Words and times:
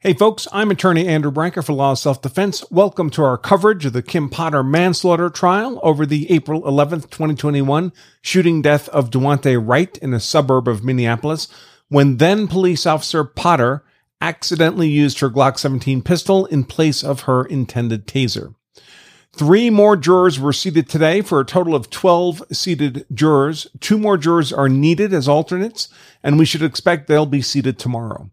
Hey 0.00 0.14
folks, 0.14 0.46
I'm 0.52 0.70
attorney 0.70 1.08
Andrew 1.08 1.32
Branca 1.32 1.60
for 1.60 1.72
Law 1.72 1.90
of 1.90 1.98
Self-Defense. 1.98 2.70
Welcome 2.70 3.10
to 3.10 3.24
our 3.24 3.36
coverage 3.36 3.84
of 3.84 3.94
the 3.94 4.00
Kim 4.00 4.28
Potter 4.28 4.62
manslaughter 4.62 5.28
trial 5.28 5.80
over 5.82 6.06
the 6.06 6.30
April 6.30 6.62
11th, 6.62 7.10
2021 7.10 7.92
shooting 8.22 8.62
death 8.62 8.88
of 8.90 9.10
Daunte 9.10 9.60
Wright 9.60 9.98
in 9.98 10.14
a 10.14 10.20
suburb 10.20 10.68
of 10.68 10.84
Minneapolis 10.84 11.48
when 11.88 12.18
then 12.18 12.46
police 12.46 12.86
officer 12.86 13.24
Potter 13.24 13.82
accidentally 14.20 14.86
used 14.86 15.18
her 15.18 15.28
Glock 15.28 15.58
17 15.58 16.02
pistol 16.02 16.46
in 16.46 16.62
place 16.62 17.02
of 17.02 17.22
her 17.22 17.44
intended 17.46 18.06
taser. 18.06 18.54
Three 19.32 19.68
more 19.68 19.96
jurors 19.96 20.38
were 20.38 20.52
seated 20.52 20.88
today 20.88 21.22
for 21.22 21.40
a 21.40 21.44
total 21.44 21.74
of 21.74 21.90
12 21.90 22.44
seated 22.52 23.04
jurors. 23.12 23.66
Two 23.80 23.98
more 23.98 24.16
jurors 24.16 24.52
are 24.52 24.68
needed 24.68 25.12
as 25.12 25.26
alternates, 25.26 25.88
and 26.22 26.38
we 26.38 26.44
should 26.44 26.62
expect 26.62 27.08
they'll 27.08 27.26
be 27.26 27.42
seated 27.42 27.80
tomorrow. 27.80 28.30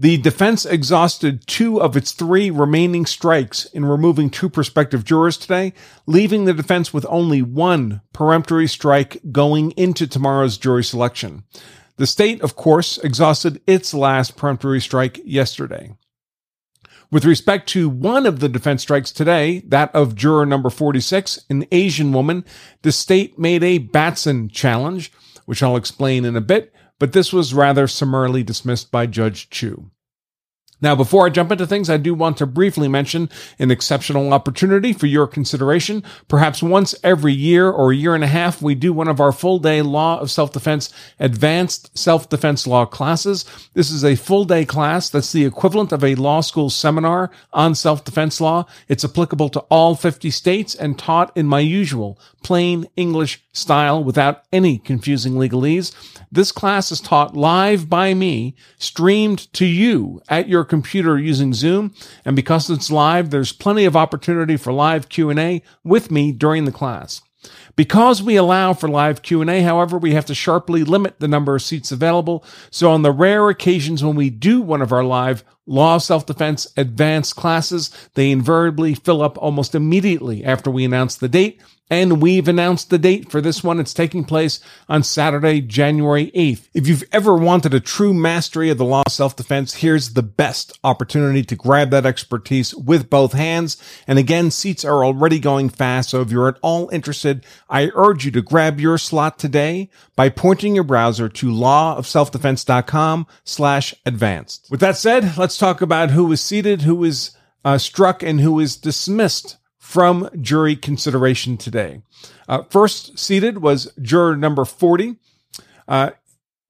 The 0.00 0.16
defense 0.16 0.64
exhausted 0.64 1.44
two 1.48 1.82
of 1.82 1.96
its 1.96 2.12
three 2.12 2.52
remaining 2.52 3.04
strikes 3.04 3.64
in 3.64 3.84
removing 3.84 4.30
two 4.30 4.48
prospective 4.48 5.02
jurors 5.02 5.36
today, 5.36 5.72
leaving 6.06 6.44
the 6.44 6.54
defense 6.54 6.94
with 6.94 7.04
only 7.08 7.42
one 7.42 8.00
peremptory 8.12 8.68
strike 8.68 9.20
going 9.32 9.72
into 9.72 10.06
tomorrow's 10.06 10.56
jury 10.56 10.84
selection. 10.84 11.42
The 11.96 12.06
state, 12.06 12.40
of 12.42 12.54
course, 12.54 12.98
exhausted 12.98 13.60
its 13.66 13.92
last 13.92 14.36
peremptory 14.36 14.80
strike 14.80 15.20
yesterday. 15.24 15.96
With 17.10 17.24
respect 17.24 17.68
to 17.70 17.88
one 17.88 18.24
of 18.24 18.38
the 18.38 18.48
defense 18.48 18.82
strikes 18.82 19.10
today, 19.10 19.64
that 19.66 19.92
of 19.96 20.14
juror 20.14 20.46
number 20.46 20.70
46, 20.70 21.44
an 21.50 21.66
Asian 21.72 22.12
woman, 22.12 22.44
the 22.82 22.92
state 22.92 23.36
made 23.36 23.64
a 23.64 23.78
Batson 23.78 24.48
challenge, 24.48 25.10
which 25.44 25.60
I'll 25.60 25.74
explain 25.74 26.24
in 26.24 26.36
a 26.36 26.40
bit, 26.40 26.72
but 26.98 27.12
this 27.12 27.32
was 27.32 27.54
rather 27.54 27.86
summarily 27.86 28.42
dismissed 28.42 28.90
by 28.90 29.06
Judge 29.06 29.50
Chu. 29.50 29.90
Now, 30.80 30.94
before 30.94 31.26
I 31.26 31.30
jump 31.30 31.50
into 31.50 31.66
things, 31.66 31.90
I 31.90 31.96
do 31.96 32.14
want 32.14 32.36
to 32.36 32.46
briefly 32.46 32.86
mention 32.86 33.28
an 33.58 33.72
exceptional 33.72 34.32
opportunity 34.32 34.92
for 34.92 35.06
your 35.06 35.26
consideration. 35.26 36.04
Perhaps 36.28 36.62
once 36.62 36.94
every 37.02 37.32
year 37.32 37.68
or 37.68 37.90
a 37.90 37.96
year 37.96 38.14
and 38.14 38.22
a 38.22 38.28
half, 38.28 38.62
we 38.62 38.76
do 38.76 38.92
one 38.92 39.08
of 39.08 39.20
our 39.20 39.32
full 39.32 39.58
day 39.58 39.82
law 39.82 40.20
of 40.20 40.30
self-defense 40.30 40.92
advanced 41.18 41.98
self-defense 41.98 42.66
law 42.66 42.84
classes. 42.86 43.44
This 43.74 43.90
is 43.90 44.04
a 44.04 44.14
full 44.14 44.44
day 44.44 44.64
class 44.64 45.10
that's 45.10 45.32
the 45.32 45.44
equivalent 45.44 45.90
of 45.90 46.04
a 46.04 46.14
law 46.14 46.40
school 46.40 46.70
seminar 46.70 47.32
on 47.52 47.74
self-defense 47.74 48.40
law. 48.40 48.64
It's 48.86 49.04
applicable 49.04 49.48
to 49.50 49.60
all 49.62 49.96
50 49.96 50.30
states 50.30 50.76
and 50.76 50.96
taught 50.96 51.36
in 51.36 51.46
my 51.46 51.60
usual 51.60 52.20
plain 52.44 52.86
English 52.94 53.44
style 53.58 54.02
without 54.02 54.44
any 54.52 54.78
confusing 54.78 55.34
legalese. 55.34 55.92
This 56.30 56.52
class 56.52 56.90
is 56.90 57.00
taught 57.00 57.36
live 57.36 57.88
by 57.88 58.14
me, 58.14 58.54
streamed 58.78 59.52
to 59.54 59.66
you 59.66 60.22
at 60.28 60.48
your 60.48 60.64
computer 60.64 61.18
using 61.18 61.52
Zoom. 61.52 61.94
And 62.24 62.36
because 62.36 62.70
it's 62.70 62.90
live, 62.90 63.30
there's 63.30 63.52
plenty 63.52 63.84
of 63.84 63.96
opportunity 63.96 64.56
for 64.56 64.72
live 64.72 65.08
Q&A 65.08 65.62
with 65.84 66.10
me 66.10 66.32
during 66.32 66.64
the 66.64 66.72
class. 66.72 67.22
Because 67.76 68.22
we 68.22 68.36
allow 68.36 68.72
for 68.72 68.88
live 68.88 69.22
Q&A, 69.22 69.62
however, 69.62 69.98
we 69.98 70.12
have 70.14 70.26
to 70.26 70.34
sharply 70.34 70.82
limit 70.82 71.20
the 71.20 71.28
number 71.28 71.54
of 71.54 71.62
seats 71.62 71.92
available. 71.92 72.44
So 72.70 72.90
on 72.90 73.02
the 73.02 73.12
rare 73.12 73.48
occasions 73.48 74.02
when 74.02 74.16
we 74.16 74.30
do 74.30 74.60
one 74.60 74.82
of 74.82 74.92
our 74.92 75.04
live 75.04 75.44
law 75.68 75.96
of 75.96 76.02
self-defense 76.02 76.66
advanced 76.76 77.36
classes, 77.36 77.90
they 78.14 78.30
invariably 78.30 78.94
fill 78.94 79.22
up 79.22 79.38
almost 79.38 79.74
immediately 79.74 80.44
after 80.44 80.70
we 80.70 80.84
announce 80.84 81.14
the 81.14 81.28
date. 81.28 81.60
And 81.90 82.20
we've 82.20 82.48
announced 82.48 82.90
the 82.90 82.98
date 82.98 83.30
for 83.30 83.40
this 83.40 83.64
one. 83.64 83.80
It's 83.80 83.94
taking 83.94 84.24
place 84.24 84.60
on 84.90 85.02
Saturday, 85.02 85.62
January 85.62 86.30
8th. 86.32 86.68
If 86.74 86.86
you've 86.86 87.04
ever 87.12 87.34
wanted 87.34 87.72
a 87.72 87.80
true 87.80 88.12
mastery 88.12 88.68
of 88.68 88.76
the 88.76 88.84
law 88.84 89.04
of 89.06 89.12
self-defense, 89.12 89.76
here's 89.76 90.12
the 90.12 90.22
best 90.22 90.78
opportunity 90.84 91.42
to 91.44 91.56
grab 91.56 91.90
that 91.90 92.04
expertise 92.04 92.74
with 92.74 93.08
both 93.08 93.32
hands. 93.32 93.82
And 94.06 94.18
again, 94.18 94.50
seats 94.50 94.84
are 94.84 95.02
already 95.02 95.38
going 95.38 95.70
fast. 95.70 96.10
So 96.10 96.20
if 96.20 96.30
you're 96.30 96.48
at 96.48 96.58
all 96.60 96.90
interested, 96.90 97.46
I 97.70 97.90
urge 97.94 98.26
you 98.26 98.32
to 98.32 98.42
grab 98.42 98.78
your 98.78 98.98
slot 98.98 99.38
today 99.38 99.88
by 100.14 100.28
pointing 100.28 100.74
your 100.74 100.84
browser 100.84 101.30
to 101.30 101.46
lawofselfdefense.com 101.46 103.26
slash 103.44 103.94
advanced. 104.04 104.66
With 104.70 104.80
that 104.80 104.98
said, 104.98 105.38
let's 105.38 105.56
talk 105.58 105.80
about 105.80 106.10
who 106.10 106.24
was 106.24 106.40
seated, 106.40 106.82
who 106.82 106.94
was 106.94 107.36
uh, 107.64 107.78
struck, 107.78 108.22
and 108.22 108.40
who 108.40 108.52
was 108.52 108.76
dismissed 108.76 109.56
from 109.78 110.28
jury 110.40 110.76
consideration 110.76 111.56
today. 111.56 112.02
Uh, 112.48 112.62
first 112.70 113.18
seated 113.18 113.58
was 113.58 113.92
juror 114.00 114.36
number 114.36 114.64
40, 114.64 115.16
uh, 115.86 116.10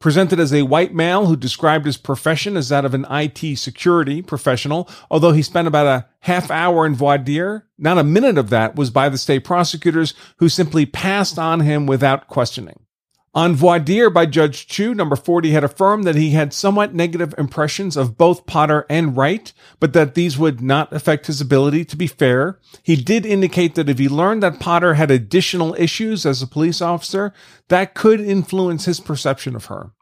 presented 0.00 0.38
as 0.38 0.52
a 0.52 0.62
white 0.62 0.94
male 0.94 1.26
who 1.26 1.36
described 1.36 1.84
his 1.84 1.96
profession 1.96 2.56
as 2.56 2.68
that 2.68 2.84
of 2.84 2.94
an 2.94 3.04
IT 3.10 3.58
security 3.58 4.22
professional, 4.22 4.88
although 5.10 5.32
he 5.32 5.42
spent 5.42 5.66
about 5.66 5.86
a 5.86 6.06
half 6.20 6.50
hour 6.50 6.86
in 6.86 6.94
voir 6.94 7.18
dire. 7.18 7.66
Not 7.76 7.98
a 7.98 8.04
minute 8.04 8.38
of 8.38 8.50
that 8.50 8.76
was 8.76 8.90
by 8.90 9.08
the 9.08 9.18
state 9.18 9.44
prosecutors 9.44 10.14
who 10.36 10.48
simply 10.48 10.86
passed 10.86 11.38
on 11.38 11.60
him 11.60 11.86
without 11.86 12.28
questioning. 12.28 12.80
On 13.34 13.54
voir 13.54 13.78
dire 13.78 14.08
by 14.08 14.24
Judge 14.24 14.66
Chu, 14.66 14.94
number 14.94 15.14
40 15.14 15.50
had 15.50 15.62
affirmed 15.62 16.04
that 16.04 16.16
he 16.16 16.30
had 16.30 16.54
somewhat 16.54 16.94
negative 16.94 17.34
impressions 17.36 17.96
of 17.96 18.16
both 18.16 18.46
Potter 18.46 18.86
and 18.88 19.16
Wright, 19.16 19.52
but 19.78 19.92
that 19.92 20.14
these 20.14 20.38
would 20.38 20.62
not 20.62 20.92
affect 20.92 21.26
his 21.26 21.40
ability 21.40 21.84
to 21.84 21.96
be 21.96 22.06
fair. 22.06 22.58
He 22.82 22.96
did 22.96 23.26
indicate 23.26 23.74
that 23.74 23.88
if 23.90 23.98
he 23.98 24.08
learned 24.08 24.42
that 24.42 24.60
Potter 24.60 24.94
had 24.94 25.10
additional 25.10 25.74
issues 25.78 26.24
as 26.24 26.40
a 26.40 26.46
police 26.46 26.80
officer, 26.80 27.34
that 27.68 27.94
could 27.94 28.20
influence 28.20 28.86
his 28.86 28.98
perception 28.98 29.54
of 29.54 29.66
her. 29.66 29.92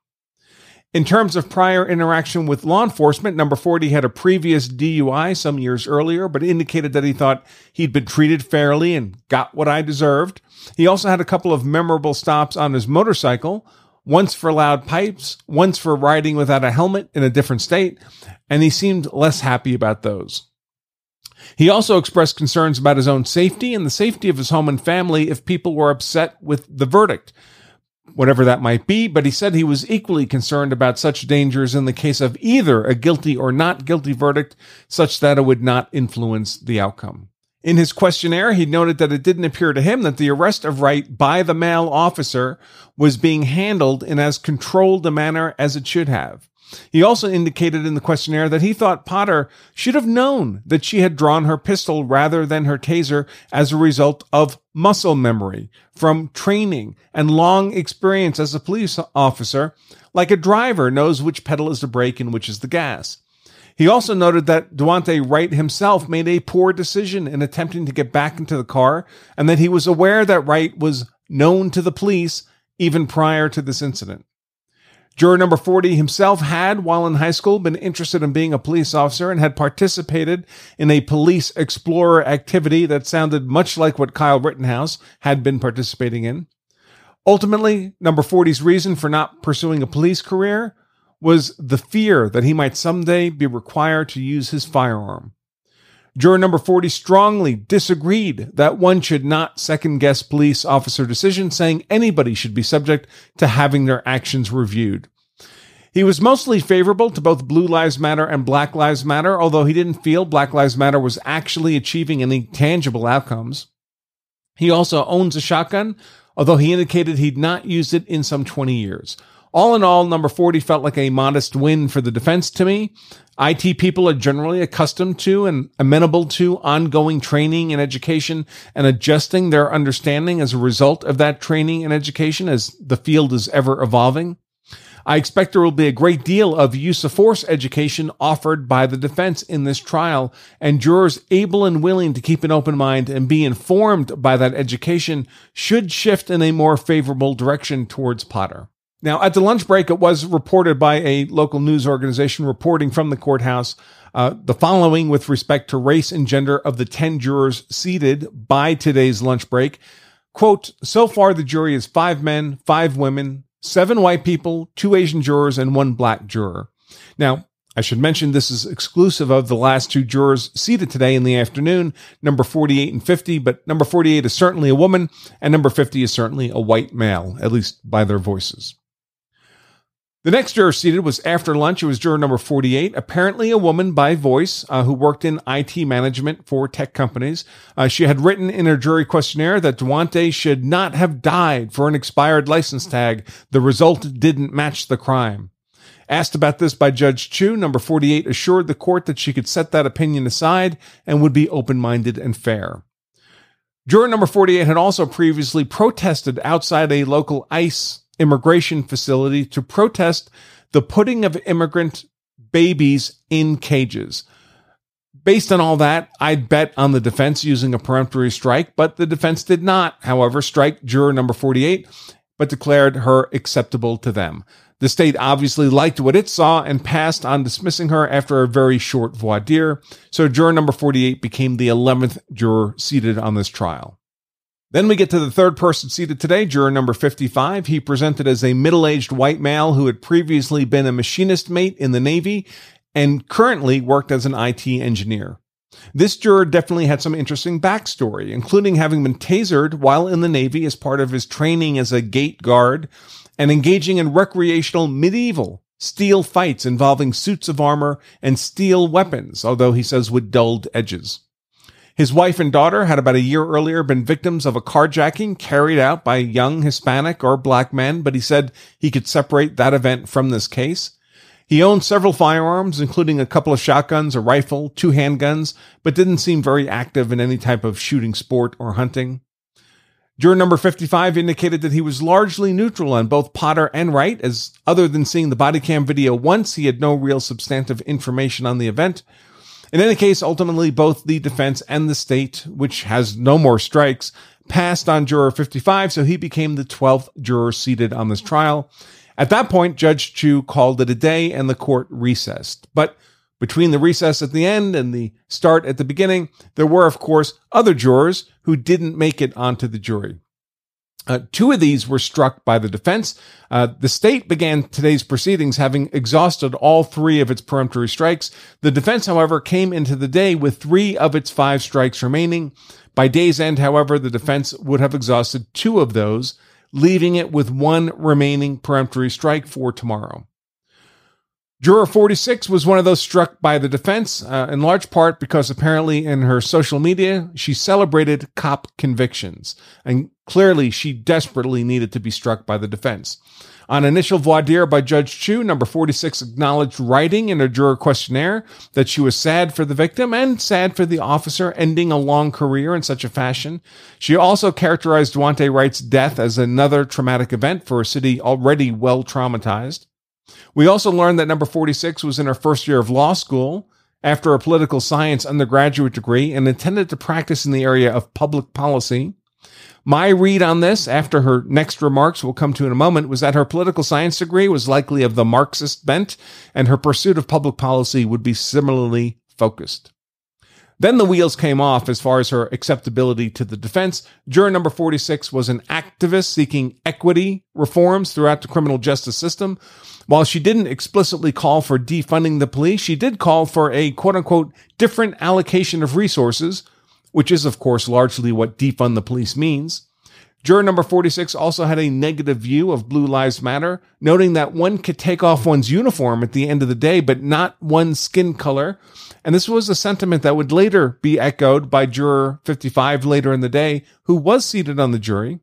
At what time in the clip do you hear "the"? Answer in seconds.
23.85-23.91, 26.75-26.87, 31.85-31.93, 36.57-36.81, 40.19-40.31, 41.43-41.53, 47.95-48.01, 61.81-61.87, 62.61-62.67, 68.57-68.65, 71.83-71.93, 91.57-91.79, 122.03-122.11, 132.79-132.99, 138.87-138.99, 149.35-149.41, 153.11-153.17, 154.43-154.55, 156.79-156.87, 161.35-161.45, 169.49-169.57, 171.25-171.37, 180.27-180.33, 193.53-193.61, 194.89-194.97, 198.67-198.75, 210.73-210.83, 216.93-217.01, 218.97-219.07, 224.79-224.89, 231.57-231.69, 235.19-235.31, 241.93-241.99, 250.21-250.29, 285.31-285.37, 288.59-288.69, 291.05-291.19, 291.89-291.95, 296.55-296.65, 301.49-301.55, 303.71-303.79, 304.33-304.47, 304.95-305.13, 305.79-305.85, 309.67-309.79, 312.59-312.69, 313.79-313.89, 318.63-318.73, 319.95-320.09, 323.99-324.11, 333.57-333.69, 342.59-342.69, 349.65-349.75, 350.87-351.01, 367.53-367.65, 375.15-375.25, 380.99-381.07, 383.45-383.57, 388.43-388.49, 392.39-392.47, 398.95-399.03, 406.31-406.49, 406.69-406.77, 413.41-413.49, 414.93-415.01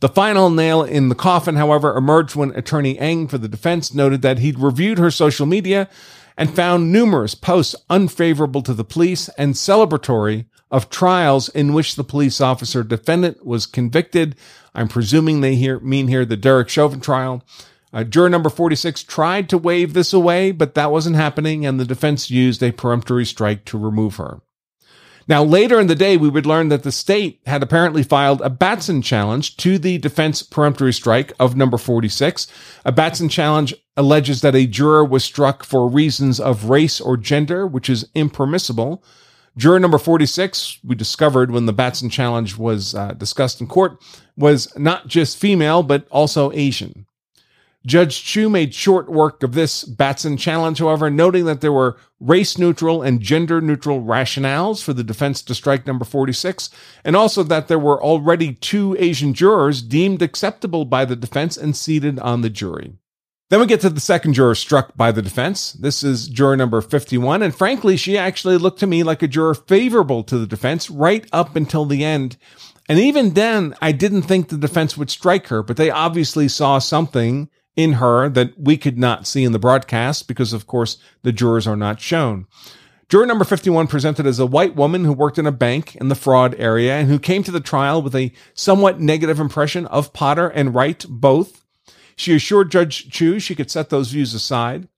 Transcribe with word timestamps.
The 0.00 0.08
final 0.08 0.50
nail 0.50 0.82
in 0.82 1.08
the 1.08 1.14
coffin, 1.14 1.54
however, 1.54 1.96
emerged 1.96 2.34
when 2.34 2.50
attorney 2.56 2.98
Engh 2.98 3.28
for 3.28 3.38
the 3.38 3.46
defense 3.46 3.94
noted 3.94 4.20
that 4.22 4.40
he'd 4.40 4.58
reviewed 4.58 4.98
her 4.98 5.12
social 5.12 5.46
media 5.46 5.88
and 6.36 6.52
found 6.52 6.90
numerous 6.90 7.36
posts 7.36 7.76
unfavorable 7.88 8.62
to 8.62 8.74
the 8.74 8.84
police 8.84 9.28
and 9.38 9.54
celebratory 9.54 10.46
of 10.70 10.90
trials 10.90 11.48
in 11.48 11.72
which 11.72 11.94
the 11.94 12.04
police 12.04 12.40
officer 12.40 12.82
defendant 12.82 13.44
was 13.44 13.66
convicted. 13.66 14.36
I'm 14.74 14.88
presuming 14.88 15.40
they 15.40 15.54
here 15.54 15.80
mean 15.80 16.08
here 16.08 16.24
the 16.24 16.36
Derek 16.36 16.68
Chauvin 16.68 17.00
trial. 17.00 17.42
Uh, 17.92 18.04
juror 18.04 18.28
number 18.28 18.50
46 18.50 19.04
tried 19.04 19.48
to 19.48 19.58
wave 19.58 19.94
this 19.94 20.12
away, 20.12 20.52
but 20.52 20.74
that 20.74 20.90
wasn't 20.90 21.16
happening, 21.16 21.64
and 21.64 21.80
the 21.80 21.84
defense 21.84 22.30
used 22.30 22.62
a 22.62 22.72
peremptory 22.72 23.24
strike 23.24 23.64
to 23.64 23.78
remove 23.78 24.16
her. 24.16 24.40
Now, 25.28 25.42
later 25.42 25.80
in 25.80 25.88
the 25.88 25.96
day, 25.96 26.16
we 26.16 26.28
would 26.28 26.46
learn 26.46 26.68
that 26.68 26.84
the 26.84 26.92
state 26.92 27.40
had 27.46 27.62
apparently 27.62 28.04
filed 28.04 28.40
a 28.42 28.50
Batson 28.50 29.02
challenge 29.02 29.56
to 29.56 29.76
the 29.76 29.98
defense 29.98 30.42
peremptory 30.42 30.92
strike 30.92 31.32
of 31.40 31.56
number 31.56 31.78
46. 31.78 32.46
A 32.84 32.92
Batson 32.92 33.28
challenge 33.28 33.74
alleges 33.96 34.40
that 34.42 34.54
a 34.54 34.66
juror 34.66 35.04
was 35.04 35.24
struck 35.24 35.64
for 35.64 35.88
reasons 35.88 36.38
of 36.38 36.70
race 36.70 37.00
or 37.00 37.16
gender, 37.16 37.66
which 37.66 37.90
is 37.90 38.08
impermissible. 38.14 39.02
Juror 39.56 39.80
number 39.80 39.98
46, 39.98 40.80
we 40.84 40.94
discovered 40.94 41.50
when 41.50 41.64
the 41.64 41.72
Batson 41.72 42.10
challenge 42.10 42.58
was 42.58 42.94
uh, 42.94 43.12
discussed 43.14 43.60
in 43.60 43.66
court, 43.66 44.02
was 44.36 44.76
not 44.76 45.06
just 45.06 45.38
female, 45.38 45.82
but 45.82 46.06
also 46.10 46.52
Asian. 46.52 47.06
Judge 47.86 48.24
Chu 48.24 48.50
made 48.50 48.74
short 48.74 49.08
work 49.08 49.44
of 49.44 49.54
this 49.54 49.84
Batson 49.84 50.36
challenge, 50.36 50.80
however, 50.80 51.08
noting 51.08 51.44
that 51.44 51.60
there 51.60 51.72
were 51.72 51.96
race 52.18 52.58
neutral 52.58 53.00
and 53.00 53.20
gender 53.20 53.60
neutral 53.60 54.02
rationales 54.02 54.82
for 54.82 54.92
the 54.92 55.04
defense 55.04 55.40
to 55.42 55.54
strike 55.54 55.86
number 55.86 56.04
46, 56.04 56.68
and 57.04 57.14
also 57.14 57.44
that 57.44 57.68
there 57.68 57.78
were 57.78 58.02
already 58.02 58.54
two 58.54 58.96
Asian 58.98 59.32
jurors 59.32 59.82
deemed 59.82 60.20
acceptable 60.20 60.84
by 60.84 61.04
the 61.04 61.16
defense 61.16 61.56
and 61.56 61.76
seated 61.76 62.18
on 62.18 62.40
the 62.42 62.50
jury. 62.50 62.94
Then 63.48 63.60
we 63.60 63.66
get 63.66 63.80
to 63.82 63.90
the 63.90 64.00
second 64.00 64.32
juror 64.32 64.56
struck 64.56 64.96
by 64.96 65.12
the 65.12 65.22
defense. 65.22 65.72
This 65.72 66.02
is 66.02 66.26
juror 66.26 66.56
number 66.56 66.80
51. 66.80 67.42
And 67.42 67.54
frankly, 67.54 67.96
she 67.96 68.18
actually 68.18 68.58
looked 68.58 68.80
to 68.80 68.88
me 68.88 69.04
like 69.04 69.22
a 69.22 69.28
juror 69.28 69.54
favorable 69.54 70.24
to 70.24 70.36
the 70.36 70.48
defense 70.48 70.90
right 70.90 71.24
up 71.32 71.54
until 71.54 71.84
the 71.84 72.04
end. 72.04 72.36
And 72.88 72.98
even 72.98 73.34
then, 73.34 73.74
I 73.80 73.92
didn't 73.92 74.22
think 74.22 74.48
the 74.48 74.56
defense 74.56 74.96
would 74.96 75.10
strike 75.10 75.46
her, 75.48 75.62
but 75.62 75.76
they 75.76 75.90
obviously 75.90 76.48
saw 76.48 76.78
something 76.80 77.48
in 77.76 77.94
her 77.94 78.28
that 78.30 78.58
we 78.58 78.76
could 78.76 78.98
not 78.98 79.28
see 79.28 79.44
in 79.44 79.52
the 79.52 79.58
broadcast 79.60 80.26
because, 80.26 80.52
of 80.52 80.66
course, 80.66 80.96
the 81.22 81.32
jurors 81.32 81.68
are 81.68 81.76
not 81.76 82.00
shown. 82.00 82.46
Juror 83.08 83.26
number 83.26 83.44
51 83.44 83.86
presented 83.86 84.26
as 84.26 84.40
a 84.40 84.46
white 84.46 84.74
woman 84.74 85.04
who 85.04 85.12
worked 85.12 85.38
in 85.38 85.46
a 85.46 85.52
bank 85.52 85.94
in 85.96 86.08
the 86.08 86.16
fraud 86.16 86.56
area 86.58 86.94
and 86.94 87.08
who 87.08 87.20
came 87.20 87.44
to 87.44 87.52
the 87.52 87.60
trial 87.60 88.02
with 88.02 88.16
a 88.16 88.32
somewhat 88.54 89.00
negative 89.00 89.38
impression 89.38 89.86
of 89.86 90.12
Potter 90.12 90.48
and 90.48 90.74
Wright 90.74 91.04
both. 91.08 91.65
She 92.16 92.34
assured 92.34 92.70
Judge 92.70 93.10
Chu 93.10 93.38
she 93.38 93.54
could 93.54 93.70
set 93.70 93.90
those 93.90 94.10
views 94.10 94.34
aside. 94.34 94.88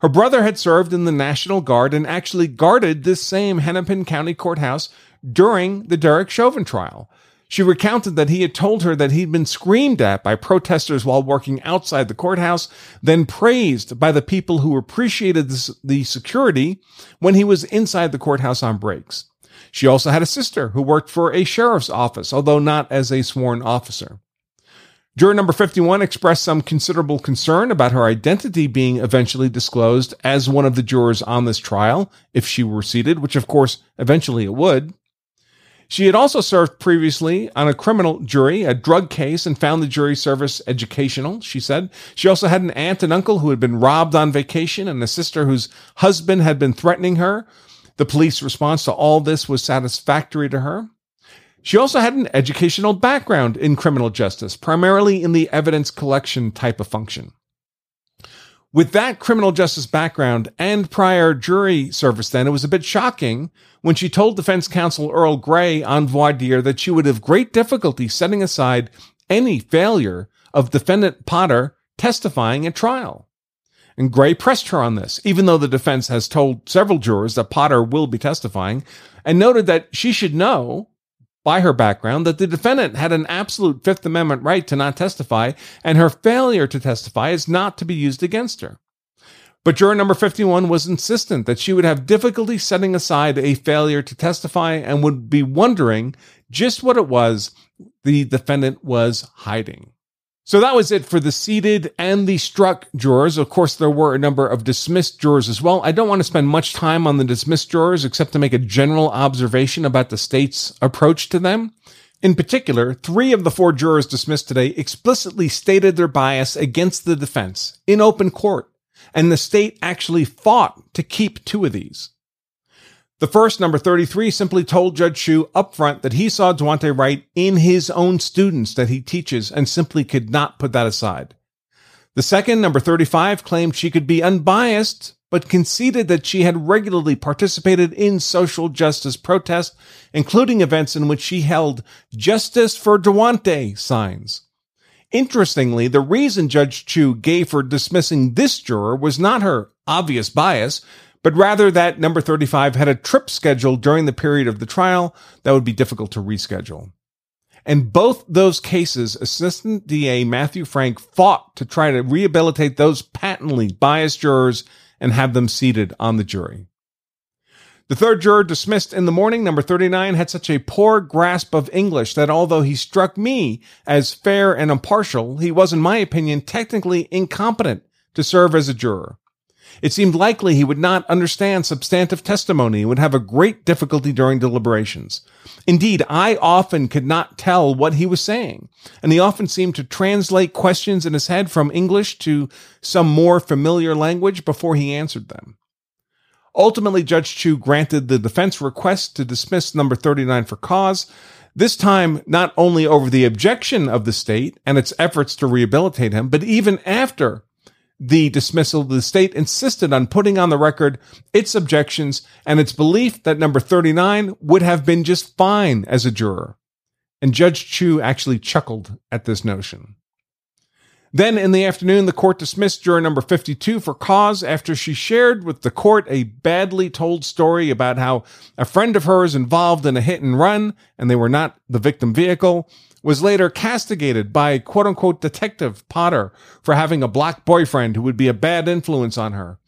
Her 0.00 0.08
brother 0.08 0.42
had 0.42 0.58
served 0.58 0.92
in 0.92 1.04
the 1.04 1.12
National 1.12 1.60
Guard 1.60 1.94
and 1.94 2.06
actually 2.06 2.48
guarded 2.48 3.04
this 3.04 3.22
same 3.22 3.58
Hennepin 3.58 4.04
County 4.04 4.34
courthouse 4.34 4.88
during 5.30 5.84
the 5.84 5.96
Derek 5.96 6.30
Chauvin 6.30 6.64
trial. 6.64 7.08
She 7.48 7.62
recounted 7.62 8.16
that 8.16 8.30
he 8.30 8.42
had 8.42 8.54
told 8.54 8.82
her 8.82 8.96
that 8.96 9.12
he'd 9.12 9.30
been 9.30 9.46
screamed 9.46 10.02
at 10.02 10.24
by 10.24 10.34
protesters 10.34 11.04
while 11.04 11.22
working 11.22 11.62
outside 11.62 12.08
the 12.08 12.14
courthouse, 12.14 12.68
then 13.02 13.26
praised 13.26 14.00
by 14.00 14.10
the 14.12 14.22
people 14.22 14.58
who 14.58 14.76
appreciated 14.76 15.50
the 15.84 16.04
security 16.04 16.80
when 17.20 17.34
he 17.34 17.44
was 17.44 17.64
inside 17.64 18.12
the 18.12 18.18
courthouse 18.18 18.62
on 18.62 18.78
breaks. 18.78 19.26
She 19.70 19.86
also 19.86 20.10
had 20.10 20.22
a 20.22 20.26
sister 20.26 20.70
who 20.70 20.82
worked 20.82 21.10
for 21.10 21.32
a 21.32 21.44
sheriff's 21.44 21.90
office, 21.90 22.32
although 22.32 22.58
not 22.58 22.90
as 22.90 23.12
a 23.12 23.22
sworn 23.22 23.62
officer. 23.62 24.18
Juror 25.16 25.34
number 25.34 25.52
51 25.52 26.02
expressed 26.02 26.42
some 26.42 26.60
considerable 26.60 27.20
concern 27.20 27.70
about 27.70 27.92
her 27.92 28.04
identity 28.04 28.66
being 28.66 28.96
eventually 28.96 29.48
disclosed 29.48 30.12
as 30.24 30.48
one 30.48 30.64
of 30.64 30.74
the 30.74 30.82
jurors 30.82 31.22
on 31.22 31.44
this 31.44 31.58
trial, 31.58 32.10
if 32.32 32.44
she 32.44 32.64
were 32.64 32.82
seated, 32.82 33.20
which 33.20 33.36
of 33.36 33.46
course 33.46 33.78
eventually 33.96 34.44
it 34.44 34.54
would. 34.54 34.92
She 35.86 36.06
had 36.06 36.16
also 36.16 36.40
served 36.40 36.80
previously 36.80 37.48
on 37.54 37.68
a 37.68 37.74
criminal 37.74 38.18
jury, 38.20 38.64
a 38.64 38.74
drug 38.74 39.08
case, 39.08 39.46
and 39.46 39.56
found 39.56 39.80
the 39.80 39.86
jury 39.86 40.16
service 40.16 40.60
educational, 40.66 41.40
she 41.40 41.60
said. 41.60 41.90
She 42.16 42.26
also 42.26 42.48
had 42.48 42.62
an 42.62 42.72
aunt 42.72 43.04
and 43.04 43.12
uncle 43.12 43.38
who 43.38 43.50
had 43.50 43.60
been 43.60 43.78
robbed 43.78 44.16
on 44.16 44.32
vacation 44.32 44.88
and 44.88 45.00
a 45.00 45.06
sister 45.06 45.46
whose 45.46 45.68
husband 45.96 46.42
had 46.42 46.58
been 46.58 46.72
threatening 46.72 47.16
her. 47.16 47.46
The 47.98 48.06
police 48.06 48.42
response 48.42 48.84
to 48.86 48.92
all 48.92 49.20
this 49.20 49.48
was 49.48 49.62
satisfactory 49.62 50.48
to 50.48 50.60
her. 50.60 50.88
She 51.64 51.78
also 51.78 51.98
had 51.98 52.12
an 52.12 52.28
educational 52.34 52.92
background 52.92 53.56
in 53.56 53.74
criminal 53.74 54.10
justice, 54.10 54.54
primarily 54.54 55.22
in 55.22 55.32
the 55.32 55.48
evidence 55.48 55.90
collection 55.90 56.52
type 56.52 56.78
of 56.78 56.86
function. 56.86 57.32
With 58.70 58.92
that 58.92 59.18
criminal 59.18 59.50
justice 59.50 59.86
background 59.86 60.50
and 60.58 60.90
prior 60.90 61.32
jury 61.32 61.90
service, 61.90 62.28
then 62.28 62.46
it 62.46 62.50
was 62.50 62.64
a 62.64 62.68
bit 62.68 62.84
shocking 62.84 63.50
when 63.80 63.94
she 63.94 64.10
told 64.10 64.36
defense 64.36 64.68
counsel 64.68 65.10
Earl 65.10 65.38
Gray 65.38 65.82
on 65.82 66.06
voir 66.06 66.34
dire 66.34 66.60
that 66.60 66.80
she 66.80 66.90
would 66.90 67.06
have 67.06 67.22
great 67.22 67.50
difficulty 67.50 68.08
setting 68.08 68.42
aside 68.42 68.90
any 69.30 69.58
failure 69.58 70.28
of 70.52 70.70
defendant 70.70 71.24
Potter 71.24 71.76
testifying 71.96 72.66
at 72.66 72.74
trial. 72.74 73.26
And 73.96 74.12
Gray 74.12 74.34
pressed 74.34 74.68
her 74.68 74.82
on 74.82 74.96
this, 74.96 75.18
even 75.24 75.46
though 75.46 75.56
the 75.56 75.66
defense 75.66 76.08
has 76.08 76.28
told 76.28 76.68
several 76.68 76.98
jurors 76.98 77.36
that 77.36 77.48
Potter 77.48 77.82
will 77.82 78.06
be 78.06 78.18
testifying, 78.18 78.84
and 79.24 79.38
noted 79.38 79.64
that 79.64 79.88
she 79.92 80.12
should 80.12 80.34
know 80.34 80.90
by 81.44 81.60
her 81.60 81.72
background 81.72 82.26
that 82.26 82.38
the 82.38 82.46
defendant 82.46 82.96
had 82.96 83.12
an 83.12 83.26
absolute 83.26 83.84
Fifth 83.84 84.04
Amendment 84.04 84.42
right 84.42 84.66
to 84.66 84.74
not 84.74 84.96
testify, 84.96 85.52
and 85.84 85.98
her 85.98 86.10
failure 86.10 86.66
to 86.66 86.80
testify 86.80 87.30
is 87.30 87.46
not 87.46 87.78
to 87.78 87.84
be 87.84 87.94
used 87.94 88.22
against 88.22 88.62
her. 88.62 88.78
But 89.64 89.76
juror 89.76 89.94
number 89.94 90.14
51 90.14 90.68
was 90.68 90.86
insistent 90.86 91.46
that 91.46 91.58
she 91.58 91.72
would 91.72 91.84
have 91.84 92.06
difficulty 92.06 92.58
setting 92.58 92.94
aside 92.94 93.38
a 93.38 93.54
failure 93.54 94.02
to 94.02 94.14
testify 94.14 94.74
and 94.74 95.02
would 95.02 95.30
be 95.30 95.42
wondering 95.42 96.14
just 96.50 96.82
what 96.82 96.98
it 96.98 97.08
was 97.08 97.50
the 98.04 98.24
defendant 98.24 98.84
was 98.84 99.28
hiding. 99.34 99.93
So 100.46 100.60
that 100.60 100.74
was 100.74 100.92
it 100.92 101.06
for 101.06 101.20
the 101.20 101.32
seated 101.32 101.94
and 101.98 102.26
the 102.26 102.36
struck 102.36 102.86
jurors. 102.94 103.38
Of 103.38 103.48
course, 103.48 103.76
there 103.76 103.88
were 103.88 104.14
a 104.14 104.18
number 104.18 104.46
of 104.46 104.62
dismissed 104.62 105.18
jurors 105.18 105.48
as 105.48 105.62
well. 105.62 105.80
I 105.82 105.90
don't 105.90 106.08
want 106.08 106.20
to 106.20 106.24
spend 106.24 106.48
much 106.48 106.74
time 106.74 107.06
on 107.06 107.16
the 107.16 107.24
dismissed 107.24 107.70
jurors 107.70 108.04
except 108.04 108.32
to 108.32 108.38
make 108.38 108.52
a 108.52 108.58
general 108.58 109.08
observation 109.08 109.86
about 109.86 110.10
the 110.10 110.18
state's 110.18 110.76
approach 110.82 111.30
to 111.30 111.38
them. 111.38 111.72
In 112.20 112.34
particular, 112.34 112.92
three 112.92 113.32
of 113.32 113.42
the 113.42 113.50
four 113.50 113.72
jurors 113.72 114.06
dismissed 114.06 114.46
today 114.46 114.68
explicitly 114.68 115.48
stated 115.48 115.96
their 115.96 116.08
bias 116.08 116.56
against 116.56 117.06
the 117.06 117.16
defense 117.16 117.78
in 117.86 118.02
open 118.02 118.30
court, 118.30 118.70
and 119.14 119.32
the 119.32 119.38
state 119.38 119.78
actually 119.80 120.26
fought 120.26 120.92
to 120.92 121.02
keep 121.02 121.42
two 121.46 121.64
of 121.64 121.72
these. 121.72 122.10
The 123.20 123.26
first, 123.28 123.60
number 123.60 123.78
33, 123.78 124.30
simply 124.30 124.64
told 124.64 124.96
Judge 124.96 125.18
Chu 125.20 125.48
upfront 125.54 126.02
that 126.02 126.14
he 126.14 126.28
saw 126.28 126.52
Daunte 126.52 126.96
Wright 126.96 127.24
in 127.34 127.58
his 127.58 127.88
own 127.90 128.18
students 128.18 128.74
that 128.74 128.88
he 128.88 129.00
teaches 129.00 129.52
and 129.52 129.68
simply 129.68 130.04
could 130.04 130.30
not 130.30 130.58
put 130.58 130.72
that 130.72 130.86
aside. 130.86 131.34
The 132.16 132.22
second, 132.22 132.60
number 132.60 132.80
35, 132.80 133.44
claimed 133.44 133.76
she 133.76 133.90
could 133.90 134.06
be 134.06 134.22
unbiased, 134.22 135.14
but 135.30 135.48
conceded 135.48 136.08
that 136.08 136.26
she 136.26 136.42
had 136.42 136.68
regularly 136.68 137.16
participated 137.16 137.92
in 137.92 138.20
social 138.20 138.68
justice 138.68 139.16
protests, 139.16 139.76
including 140.12 140.60
events 140.60 140.94
in 140.94 141.08
which 141.08 141.20
she 141.20 141.40
held 141.42 141.82
Justice 142.16 142.76
for 142.76 142.98
Daunte 142.98 143.76
signs. 143.78 144.42
Interestingly, 145.10 145.88
the 145.88 146.00
reason 146.00 146.48
Judge 146.48 146.86
Chu 146.86 147.14
gave 147.14 147.48
for 147.48 147.62
dismissing 147.62 148.34
this 148.34 148.60
juror 148.60 148.96
was 148.96 149.18
not 149.18 149.42
her 149.42 149.70
obvious 149.86 150.30
bias, 150.30 150.82
but 151.24 151.34
rather 151.34 151.70
that 151.70 151.98
number 151.98 152.20
35 152.20 152.76
had 152.76 152.86
a 152.86 152.94
trip 152.94 153.28
scheduled 153.30 153.80
during 153.80 154.04
the 154.04 154.12
period 154.12 154.46
of 154.46 154.60
the 154.60 154.66
trial 154.66 155.16
that 155.42 155.52
would 155.52 155.64
be 155.64 155.72
difficult 155.72 156.12
to 156.12 156.22
reschedule. 156.22 156.92
In 157.66 157.88
both 157.88 158.26
those 158.28 158.60
cases, 158.60 159.16
Assistant 159.16 159.86
DA 159.86 160.24
Matthew 160.24 160.66
Frank 160.66 161.00
fought 161.00 161.56
to 161.56 161.64
try 161.64 161.90
to 161.90 162.02
rehabilitate 162.02 162.76
those 162.76 163.00
patently 163.00 163.72
biased 163.72 164.20
jurors 164.20 164.64
and 165.00 165.12
have 165.12 165.32
them 165.32 165.48
seated 165.48 165.94
on 165.98 166.18
the 166.18 166.24
jury. 166.24 166.66
The 167.88 167.96
third 167.96 168.20
juror 168.20 168.44
dismissed 168.44 168.92
in 168.92 169.06
the 169.06 169.12
morning, 169.12 169.42
number 169.42 169.62
39, 169.62 170.14
had 170.14 170.28
such 170.28 170.50
a 170.50 170.58
poor 170.58 171.00
grasp 171.00 171.54
of 171.54 171.70
English 171.72 172.14
that 172.14 172.28
although 172.28 172.62
he 172.62 172.74
struck 172.74 173.16
me 173.16 173.62
as 173.86 174.12
fair 174.12 174.54
and 174.54 174.70
impartial, 174.70 175.38
he 175.38 175.50
was, 175.50 175.72
in 175.72 175.80
my 175.80 175.96
opinion, 175.96 176.42
technically 176.42 177.08
incompetent 177.10 177.82
to 178.12 178.22
serve 178.22 178.54
as 178.54 178.68
a 178.68 178.74
juror. 178.74 179.16
It 179.82 179.92
seemed 179.92 180.14
likely 180.14 180.54
he 180.54 180.64
would 180.64 180.78
not 180.78 181.08
understand 181.08 181.66
substantive 181.66 182.22
testimony 182.22 182.80
and 182.80 182.88
would 182.88 182.98
have 182.98 183.14
a 183.14 183.18
great 183.18 183.64
difficulty 183.64 184.12
during 184.12 184.38
deliberations. 184.38 185.22
Indeed, 185.66 186.04
I 186.08 186.36
often 186.36 186.88
could 186.88 187.06
not 187.06 187.38
tell 187.38 187.74
what 187.74 187.94
he 187.94 188.06
was 188.06 188.20
saying, 188.20 188.68
and 189.02 189.12
he 189.12 189.18
often 189.18 189.46
seemed 189.46 189.74
to 189.76 189.84
translate 189.84 190.52
questions 190.52 191.06
in 191.06 191.12
his 191.12 191.28
head 191.28 191.50
from 191.50 191.70
English 191.72 192.18
to 192.20 192.48
some 192.80 193.08
more 193.08 193.40
familiar 193.40 193.94
language 193.94 194.44
before 194.44 194.74
he 194.74 194.94
answered 194.94 195.28
them. 195.28 195.56
Ultimately, 196.56 197.02
Judge 197.02 197.34
Chu 197.34 197.56
granted 197.56 198.08
the 198.08 198.18
defense 198.18 198.60
request 198.60 199.16
to 199.16 199.24
dismiss 199.24 199.74
number 199.74 199.96
39 199.96 200.44
for 200.44 200.56
cause. 200.56 201.06
This 201.56 201.76
time, 201.76 202.22
not 202.26 202.52
only 202.56 202.86
over 202.86 203.10
the 203.10 203.24
objection 203.24 203.88
of 203.88 204.04
the 204.04 204.12
state 204.12 204.58
and 204.64 204.78
its 204.78 204.92
efforts 204.98 205.34
to 205.36 205.46
rehabilitate 205.46 206.12
him, 206.12 206.28
but 206.28 206.44
even 206.44 206.78
after 206.84 207.44
the 208.00 208.28
dismissal, 208.30 208.82
the 208.82 209.02
state 209.02 209.34
insisted 209.34 209.92
on 209.92 210.06
putting 210.06 210.38
on 210.38 210.50
the 210.50 210.58
record 210.58 210.98
its 211.32 211.54
objections 211.54 212.22
and 212.44 212.58
its 212.58 212.72
belief 212.72 213.22
that 213.22 213.38
number 213.38 213.60
39 213.60 214.34
would 214.40 214.62
have 214.62 214.84
been 214.84 215.04
just 215.04 215.36
fine 215.36 215.84
as 215.86 216.04
a 216.04 216.10
juror. 216.10 216.56
And 217.22 217.32
Judge 217.32 217.70
Chu 217.70 218.00
actually 218.00 218.38
chuckled 218.38 218.98
at 219.10 219.24
this 219.24 219.44
notion. 219.44 219.96
Then 221.12 221.38
in 221.38 221.52
the 221.52 221.64
afternoon, 221.64 222.06
the 222.06 222.12
court 222.12 222.40
dismissed 222.40 222.82
juror 222.82 223.00
number 223.00 223.20
52 223.20 223.78
for 223.78 223.94
cause 223.94 224.42
after 224.42 224.74
she 224.74 224.94
shared 224.94 225.44
with 225.44 225.62
the 225.62 225.70
court 225.70 226.06
a 226.10 226.24
badly 226.24 226.90
told 226.90 227.24
story 227.24 227.70
about 227.70 227.98
how 227.98 228.24
a 228.58 228.64
friend 228.64 228.96
of 228.96 229.04
hers 229.04 229.36
involved 229.36 229.86
in 229.86 229.96
a 229.96 230.00
hit 230.00 230.22
and 230.22 230.36
run, 230.36 230.74
and 230.98 231.08
they 231.08 231.14
were 231.14 231.28
not 231.28 231.56
the 231.68 231.78
victim 231.78 232.12
vehicle, 232.12 232.68
was 233.04 233.22
later 233.22 233.50
castigated 233.50 234.32
by 234.32 234.58
quote 234.58 234.86
unquote 234.86 235.20
detective 235.20 235.88
Potter 235.88 236.32
for 236.62 236.74
having 236.74 237.02
a 237.02 237.08
black 237.08 237.44
boyfriend 237.44 237.94
who 237.94 238.02
would 238.02 238.16
be 238.16 238.26
a 238.26 238.34
bad 238.34 238.66
influence 238.66 239.16
on 239.16 239.32
her. 239.32 239.58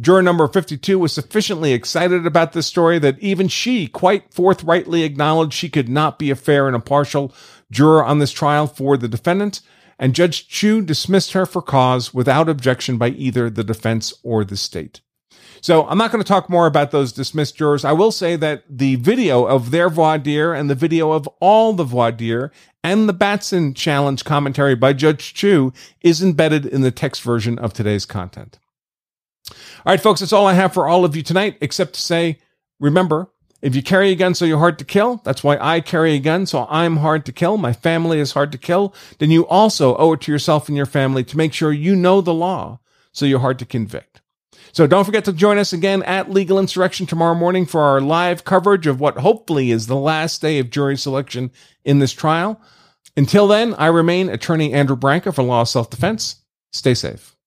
Juror 0.00 0.22
number 0.22 0.46
52 0.46 0.96
was 0.98 1.12
sufficiently 1.12 1.72
excited 1.72 2.24
about 2.24 2.52
this 2.52 2.68
story 2.68 3.00
that 3.00 3.18
even 3.18 3.48
she 3.48 3.88
quite 3.88 4.32
forthrightly 4.32 5.02
acknowledged 5.02 5.52
she 5.52 5.68
could 5.68 5.88
not 5.88 6.20
be 6.20 6.30
a 6.30 6.36
fair 6.36 6.68
and 6.68 6.76
impartial 6.76 7.34
juror 7.70 8.04
on 8.04 8.20
this 8.20 8.30
trial 8.30 8.68
for 8.68 8.96
the 8.96 9.08
defendant 9.08 9.60
and 9.98 10.14
Judge 10.14 10.46
Chu 10.46 10.80
dismissed 10.80 11.32
her 11.32 11.44
for 11.44 11.60
cause 11.60 12.14
without 12.14 12.48
objection 12.48 12.96
by 12.98 13.08
either 13.08 13.50
the 13.50 13.64
defense 13.64 14.14
or 14.22 14.44
the 14.44 14.56
state. 14.56 15.00
So 15.60 15.86
I'm 15.86 15.98
not 15.98 16.12
going 16.12 16.22
to 16.22 16.28
talk 16.28 16.48
more 16.48 16.66
about 16.66 16.90
those 16.90 17.12
dismissed 17.12 17.56
jurors. 17.56 17.84
I 17.84 17.92
will 17.92 18.12
say 18.12 18.36
that 18.36 18.64
the 18.68 18.96
video 18.96 19.44
of 19.44 19.70
their 19.70 19.88
voir 19.88 20.18
dire 20.18 20.52
and 20.52 20.68
the 20.70 20.74
video 20.74 21.12
of 21.12 21.28
all 21.40 21.72
the 21.72 21.84
voir 21.84 22.12
dire 22.12 22.52
and 22.84 23.08
the 23.08 23.12
Batson 23.12 23.74
challenge 23.74 24.24
commentary 24.24 24.74
by 24.74 24.92
Judge 24.92 25.34
Chu 25.34 25.72
is 26.00 26.22
embedded 26.22 26.64
in 26.64 26.82
the 26.82 26.90
text 26.90 27.22
version 27.22 27.58
of 27.58 27.72
today's 27.72 28.06
content. 28.06 28.58
All 29.50 29.92
right, 29.92 30.00
folks, 30.00 30.20
that's 30.20 30.32
all 30.32 30.46
I 30.46 30.54
have 30.54 30.74
for 30.74 30.86
all 30.86 31.04
of 31.04 31.16
you 31.16 31.22
tonight, 31.22 31.56
except 31.60 31.94
to 31.94 32.02
say, 32.02 32.38
remember, 32.78 33.30
if 33.60 33.74
you 33.74 33.82
carry 33.82 34.10
a 34.10 34.14
gun 34.14 34.34
so 34.34 34.44
you're 34.44 34.58
hard 34.58 34.78
to 34.78 34.84
kill, 34.84 35.20
that's 35.24 35.42
why 35.42 35.58
I 35.60 35.80
carry 35.80 36.14
a 36.14 36.20
gun 36.20 36.46
so 36.46 36.66
I'm 36.70 36.98
hard 36.98 37.26
to 37.26 37.32
kill, 37.32 37.56
my 37.56 37.72
family 37.72 38.20
is 38.20 38.32
hard 38.32 38.52
to 38.52 38.58
kill, 38.58 38.94
then 39.18 39.30
you 39.30 39.46
also 39.48 39.96
owe 39.96 40.12
it 40.12 40.20
to 40.22 40.32
yourself 40.32 40.68
and 40.68 40.76
your 40.76 40.86
family 40.86 41.24
to 41.24 41.36
make 41.36 41.52
sure 41.52 41.72
you 41.72 41.96
know 41.96 42.20
the 42.20 42.34
law 42.34 42.78
so 43.10 43.26
you're 43.26 43.40
hard 43.40 43.58
to 43.58 43.66
convict. 43.66 44.20
So 44.72 44.86
don't 44.86 45.04
forget 45.04 45.24
to 45.26 45.32
join 45.32 45.58
us 45.58 45.72
again 45.72 46.02
at 46.02 46.30
Legal 46.30 46.58
Insurrection 46.58 47.06
tomorrow 47.06 47.34
morning 47.34 47.66
for 47.66 47.80
our 47.80 48.00
live 48.00 48.44
coverage 48.44 48.86
of 48.86 49.00
what 49.00 49.18
hopefully 49.18 49.70
is 49.70 49.86
the 49.86 49.96
last 49.96 50.40
day 50.42 50.58
of 50.58 50.70
jury 50.70 50.96
selection 50.96 51.50
in 51.84 51.98
this 51.98 52.12
trial. 52.12 52.60
Until 53.16 53.48
then, 53.48 53.74
I 53.74 53.86
remain 53.86 54.28
attorney 54.28 54.72
Andrew 54.72 54.96
Branca 54.96 55.32
for 55.32 55.42
Law 55.42 55.62
of 55.62 55.68
Self 55.68 55.90
Defense. 55.90 56.42
Stay 56.72 56.94
safe. 56.94 57.37